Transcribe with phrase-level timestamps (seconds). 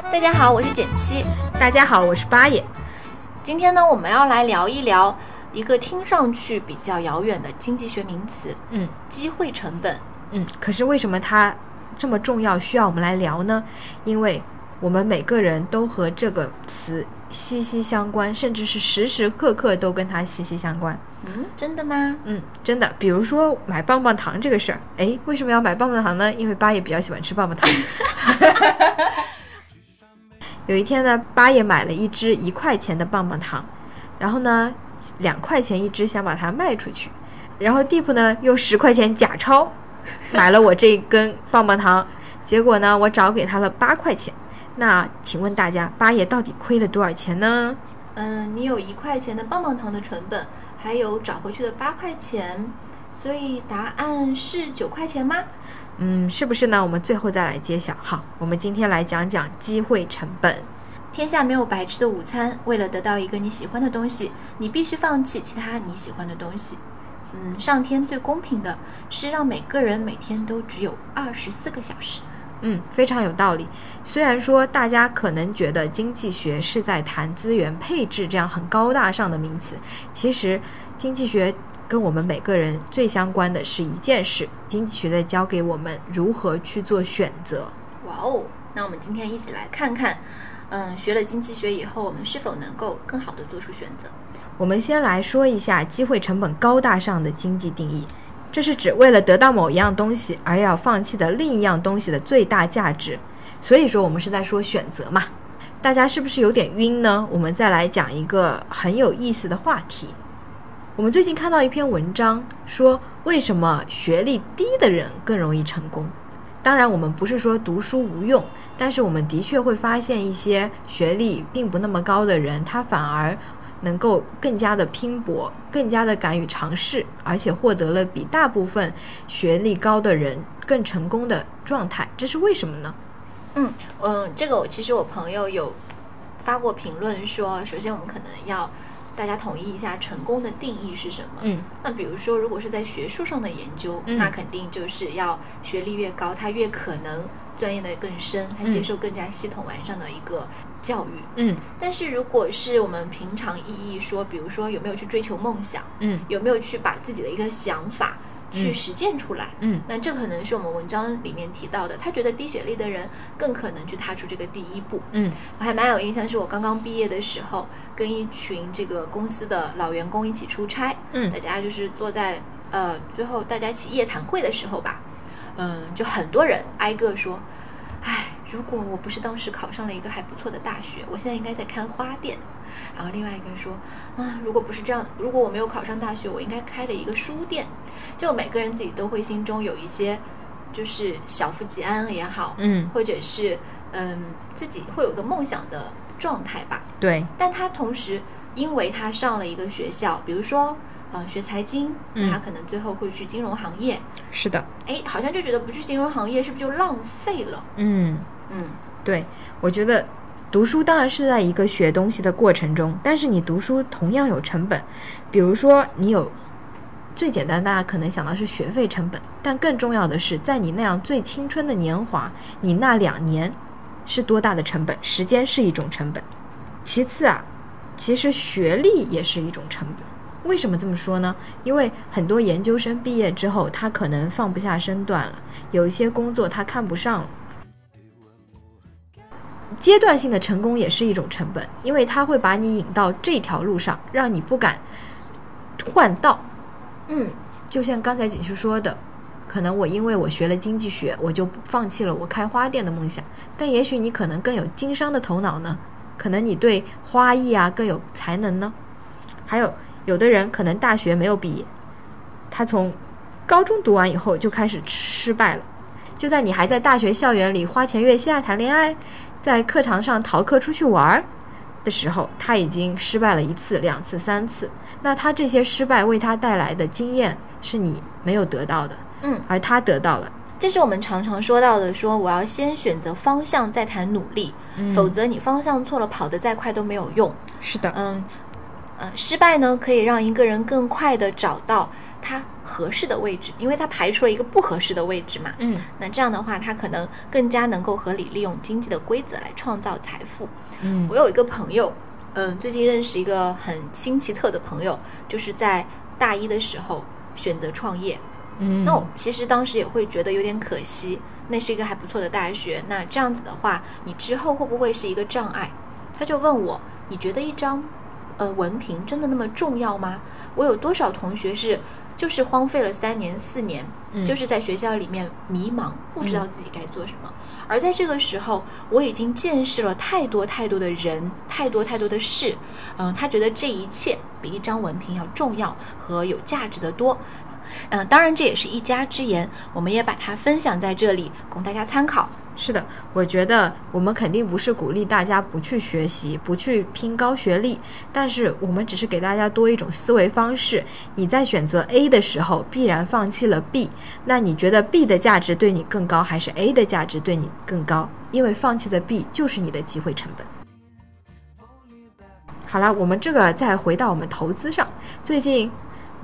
[0.00, 1.22] 大家好，我是简七。
[1.60, 2.64] 大家好，我是八爷。
[3.42, 5.18] 今天呢，我们要来聊一聊
[5.52, 9.98] 一个听上去比较遥远的经济学名词嗯——机会成本。
[10.30, 11.54] 嗯，可是为什么它
[11.94, 13.62] 这么重要，需要我们来聊呢？
[14.04, 14.42] 因为
[14.80, 20.98] 我们每个人都和这个词息息相关，甚至是时时刻刻都跟它息息相关。
[21.24, 22.16] 嗯，真的吗？
[22.24, 26.32] 嗯，真的，比如说买棒棒糖这个事儿，哎，为什么要买棒棒糖呢？
[26.32, 27.68] 因为八爷比较喜欢吃棒棒糖。
[30.66, 33.64] 有一天呢，八爷买了一支一块钱的棒棒糖，
[34.18, 34.72] 然后呢，
[35.18, 37.10] 两块钱一支，想把它卖出去，
[37.58, 39.72] 然后地铺呢用十块钱假钞
[40.32, 42.06] 买了我这一根棒棒糖，
[42.44, 44.32] 结果呢，我找给他了八块钱。
[44.76, 47.76] 那请问大家，八爷到底亏了多少钱呢？
[48.14, 50.46] 嗯，你有一块钱的棒棒糖的成本，
[50.78, 52.70] 还有找回去的八块钱，
[53.12, 55.44] 所以答案是九块钱吗？
[55.98, 56.82] 嗯，是不是呢？
[56.82, 57.96] 我们最后再来揭晓。
[58.02, 60.58] 好，我们今天来讲讲机会成本。
[61.12, 66.76] 天下没有白吃的午餐，为了得到一个你喜欢的东西，你必须放弃其他你喜欢的东西。
[67.34, 68.78] 嗯，上天最公平的
[69.10, 72.20] 是让每个人每天都只有二十四个小时。
[72.62, 73.66] 嗯，非常有道理。
[74.04, 79.76] 虽然说大家可能觉得经济学是在谈资源配置这样很高大上的名词，
[80.14, 80.60] 其实
[80.96, 81.54] 经济学
[81.92, 87.68] 跟我们每个人最相关的是一件事：经济学在教给我们如何去做选择。
[88.06, 88.44] 哇哦！
[88.72, 90.16] 那我们今天一起来看看，
[90.70, 94.08] 嗯，学了经济学以后，我们是否能够更好的做出选择？
[94.56, 98.06] 我们先来说一下机会成本高大上的经济定义，
[98.50, 103.18] 这是指为了得到某一样东西而要放弃的另一样东西的最大价值。
[103.60, 105.24] 所以说，我们是在说选择嘛。
[105.82, 107.28] 大家是不是有点晕呢？
[107.30, 110.08] 我们再来讲一个很有意思的话题。
[110.94, 116.06] 我们最近看到一篇文章，说为什么学历低的人更容易成功。
[116.62, 118.44] 当然，我们不是说读书无用，
[118.76, 123.34] 但是我们的确会发现一些学历并不那么高的人，他反而
[123.80, 128.92] 能够更加的拼搏，更加的敢于尝试，而且获得了比大部分
[129.26, 132.06] 学历高的人更成功的状态。
[132.18, 132.94] 这是为什么呢？
[133.54, 133.72] 嗯
[134.02, 135.72] 嗯，这个我其实我朋友有
[136.44, 138.70] 发过评论说，首先我们可能要
[139.16, 141.40] 大家统一一下成功的定义是什么。
[141.42, 141.62] 嗯。
[141.82, 144.16] 那比如说，如果是在学术上的研究，嗯。
[144.16, 150.48] 那肯定就是要学历越高，他越可能钻研的更深，他接受更加系统完善的一个
[150.82, 151.22] 教育。
[151.36, 151.56] 嗯。
[151.78, 156.20] 但是如果是我们平常意义说，比如说有没有去追求梦想，嗯。
[156.28, 158.16] 有没有去把自己的一个想法
[158.52, 161.96] 去嗯实践出来，嗯那这可能是我们文章里面提到的。
[161.96, 165.00] 他觉得低学历的人更可能去踏出这个第一步。
[165.12, 175.00] 嗯我还蛮有印象，是我刚刚毕业的时候，跟一群这个公司的老员工一起出差，嗯大家就是坐在呃最后大家一起夜谈会的时候吧，
[175.56, 177.40] 嗯，就很多人挨个说，唉，
[178.52, 182.36] 如果我不是当时考上了一个还不错的大学，我现在应该在开花店。
[182.94, 183.72] 然后另外一个说，
[184.16, 187.66] 啊，如果不是这样，如果我没有考上大学，我应该开了一个书店。
[188.18, 190.18] 就每个人自己都会心中有一些，
[190.72, 193.58] 就是小富即安也好，嗯，或者是
[193.92, 196.82] 嗯自己会有个梦想的状态吧。
[197.00, 198.20] 对，但他同时，
[198.54, 200.76] 因为他上了一个学校，比如说，
[201.12, 207.64] 呃，学财经，嗯他可能最后会去金融行业，是的，哎，好像就觉得不去金融行业是不是就浪费了？
[207.76, 208.18] 嗯。
[208.54, 208.66] 嗯
[209.02, 209.24] 对，
[209.62, 210.06] 我觉得
[210.50, 214.80] 读书当然是在一个学东西的过程中，但是你读书同样有成本，
[215.30, 216.30] 比如说你有
[217.16, 222.30] 最简单，大家可能想到是学费成本，但更重要的是，在你那样最青春的年华，
[222.60, 223.50] 你那两年
[224.04, 224.96] 是多大的成本？
[225.00, 226.22] 时间是一种成本。
[226.84, 227.42] 其次啊，
[228.02, 230.50] 其实学历也是一种成本。
[230.50, 231.36] 为什么这么说呢？
[231.62, 235.38] 因为很多研究生毕业之后，他可能放不下身段了，
[235.70, 237.28] 有一些工作他看不上了。
[239.78, 244.80] 阶段性的成功也是一种成本，因为它会把你引到这条路上，让你不敢
[245.94, 246.40] 换道。
[247.06, 247.30] 嗯
[247.70, 248.98] 就像刚才锦绣说的，
[249.46, 253.24] 可能我因为我学了经济学，我就放弃了我开花店的梦想。
[253.56, 255.78] 但也许你可能更有经商的头脑呢，
[256.16, 258.72] 可能你对花艺啊更有才能呢。
[259.46, 259.72] 还有
[260.06, 261.64] 有的人可能大学没有毕业，
[262.50, 262.92] 他从
[263.46, 265.62] 高中读完以后就开始失败了，
[266.16, 268.96] 就在你还在大学校园里花前月下谈恋爱，
[269.42, 271.24] 在课堂上逃课出去玩儿
[271.84, 274.70] 的时候，他已经失败了一次、两次、三次。
[275.02, 280.30] 那他这些失败为他带来的经验是你没有得到的，嗯，而他得到了。
[280.62, 284.54] 这是我们常常说到的，说我要先选择方向，再谈努力，
[284.94, 287.34] 否则你方向错了，跑得再快都没有用。
[287.60, 288.24] 是的，嗯，
[288.96, 291.90] 呃，失败呢可以让一个人更快的找到
[292.22, 295.50] 他合适的位置，因为他排除了一个不合适的位置嘛。
[295.58, 300.48] 嗯那这样的话，他可能更加能够合理利用经济的规则来创造财富。
[300.82, 301.92] 嗯我有一个朋友，
[302.34, 305.84] 嗯，最近认识一个很新奇特的朋友，就是在
[306.16, 307.04] 大一的时候
[307.34, 308.16] 选择创业。
[308.58, 311.18] 嗯，那我其实当时也会觉得有点可惜，
[311.48, 312.82] 那是一个还不错的大学。
[312.88, 315.70] 那这样子的话，你之后会不会是一个障碍？
[316.16, 317.82] 他就问我，你觉得一张
[318.36, 320.20] 呃文凭真的那么重要吗？
[320.54, 321.80] 我有多少同学是
[322.16, 327.32] 就是荒废了三年四年，嗯就是在学校里面迷茫，不知道自己该做什么。
[327.68, 332.54] 而在这个时候，我已经见识了太多太多的人，太多太多的事。
[332.98, 337.16] 嗯、他觉得这一切比一张文凭要重要和有价值的多。
[337.90, 342.28] 嗯、当然这也是一家之言，我们也把它分享在这里，供大家参考。
[342.54, 347.80] 是的，我觉得我们肯定不是鼓励大家不去学习、不去拼高学历，
[348.12, 350.84] 但是我们只是给大家多一种思维方式。
[351.14, 353.90] 你在选择 A 的时候，必然放弃了 B，
[354.26, 358.06] 那你觉得 B 的价值对你更高，还是 A 的价值对你更高？
[358.32, 360.46] 因为放弃的 B 就是你的机会成本。
[362.66, 364.86] 好了，我们这个再回到我们投资上，
[365.24, 365.70] 最近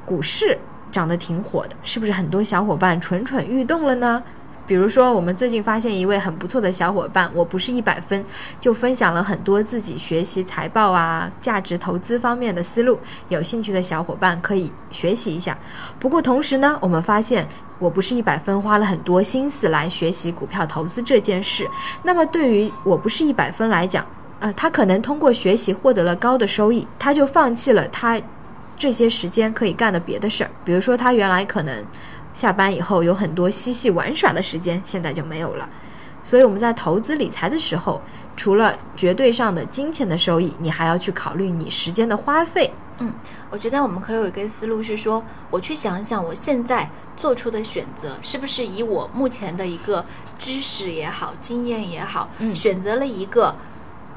[0.04, 0.58] 股市
[0.90, 4.22] 涨得挺火的，是不是很多小伙伴蠢蠢欲动了呢？
[4.66, 8.22] 比如说，我们最近发现一位很不错的小伙伴，我不是一百分，
[8.60, 13.00] 就分享了很多自己学习财报啊、价值投资方面的思路。
[13.30, 15.56] 有兴趣的小伙伴可以学习一下。
[15.98, 17.48] 不过同时呢，我们发现
[17.78, 21.66] 我不是一百分，花了很多心思来学习股票投资这件事。
[22.02, 24.04] 那么对于我不是一百分来讲，
[24.40, 28.20] 呃，他可能通过学习获得了高的收益，他就放弃了他
[28.78, 31.84] 这些时间可以干的别的事儿，比如说他原来可能
[32.32, 35.68] 下班以后有很多嬉戏玩耍的时间，现在就没有了。
[36.22, 38.00] 所以我们在投资理财的时候，
[38.36, 42.70] 除了绝对上的金钱的收益，你还要去考虑你时间的花费。
[43.00, 43.12] 嗯
[43.50, 50.04] 我觉得我们可以有一个思路是说，我去想想我现在做出的选择是不是以我目前的一个
[50.38, 53.56] 知识也好、经验也好，嗯选择了一个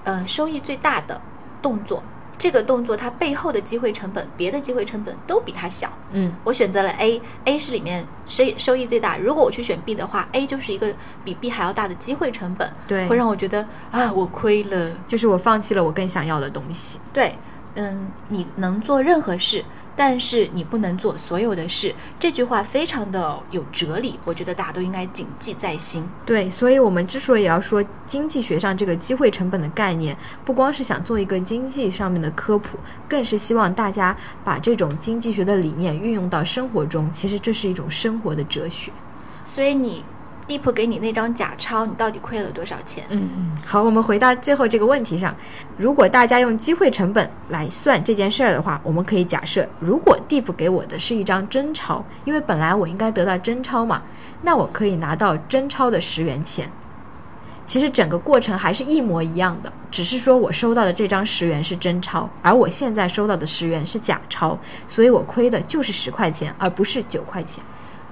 [0.04, 1.22] 嗯、呃收益最大的
[1.62, 2.04] 动作。
[2.41, 5.93] 这个动作它背后的机会成本，别的机会成本都比它小。
[6.11, 9.15] 嗯我选择了 A，A 是里面收益收益最大。
[9.15, 10.91] 如果我去选 B 的话，A 就是一个
[11.23, 14.89] 比 B 还要大的机会成本，对会让我觉得啊，我亏了。
[15.05, 16.97] 就是我放弃了我更想要的东西。
[17.13, 17.35] 对，
[17.75, 19.63] 嗯，你能做任何事，
[19.95, 21.93] 但是你不能做所有的事。
[22.19, 26.03] 这句话非常的有哲理，我觉得大家都应该谨记在心。
[26.25, 32.77] 对，所以我们之所以要说经济学上这个机会成本的概念，不光是想做一个经济上面的科普，
[33.07, 37.11] 更是希望大家把这种经济学的理念运用到生活中。
[37.11, 38.91] 其实这是一种生活的哲学。
[39.43, 40.03] 所以你
[40.51, 43.06] Deep 给你那张假钞，你到底亏了多少钱？
[43.09, 45.33] 嗯嗯，好，我们回到最后这个问题上，
[45.77, 54.01] 如果大家用机会成本来算这件事儿的话，我们可以假设，如果 Deep 给我的是一张真钞，因为本来我应该得到真钞嘛，
[54.42, 56.69] 那我可以拿到真钞的十元钱。
[57.65, 67.63] 其实整个过程还是一模一样的，只是说我收到的这张十元是真钞，而我现在收到的十元是假钞，所以我亏的就是十块钱，而不是九块钱。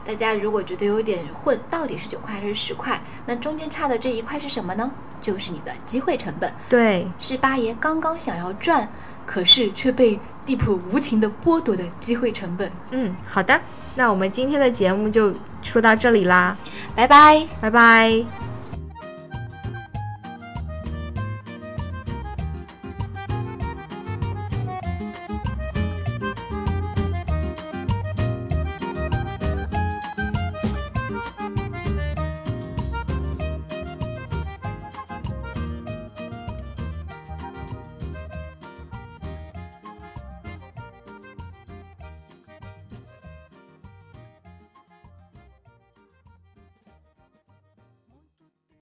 [0.10, 3.00] 大家如果觉得有点混，到底是九块还是十块？
[3.28, 4.92] 那中间差的这一块是什么呢？
[5.22, 8.90] 就是你的机会成本，对，是八爷刚刚想要赚，
[9.28, 12.72] 可是却被 Deep 无情的剥夺的机会成本。
[12.90, 13.62] 嗯，好的，
[13.94, 16.58] 那我们今天的节目就说到这里啦，
[16.96, 17.46] 拜拜。
[17.62, 18.49] 拜拜。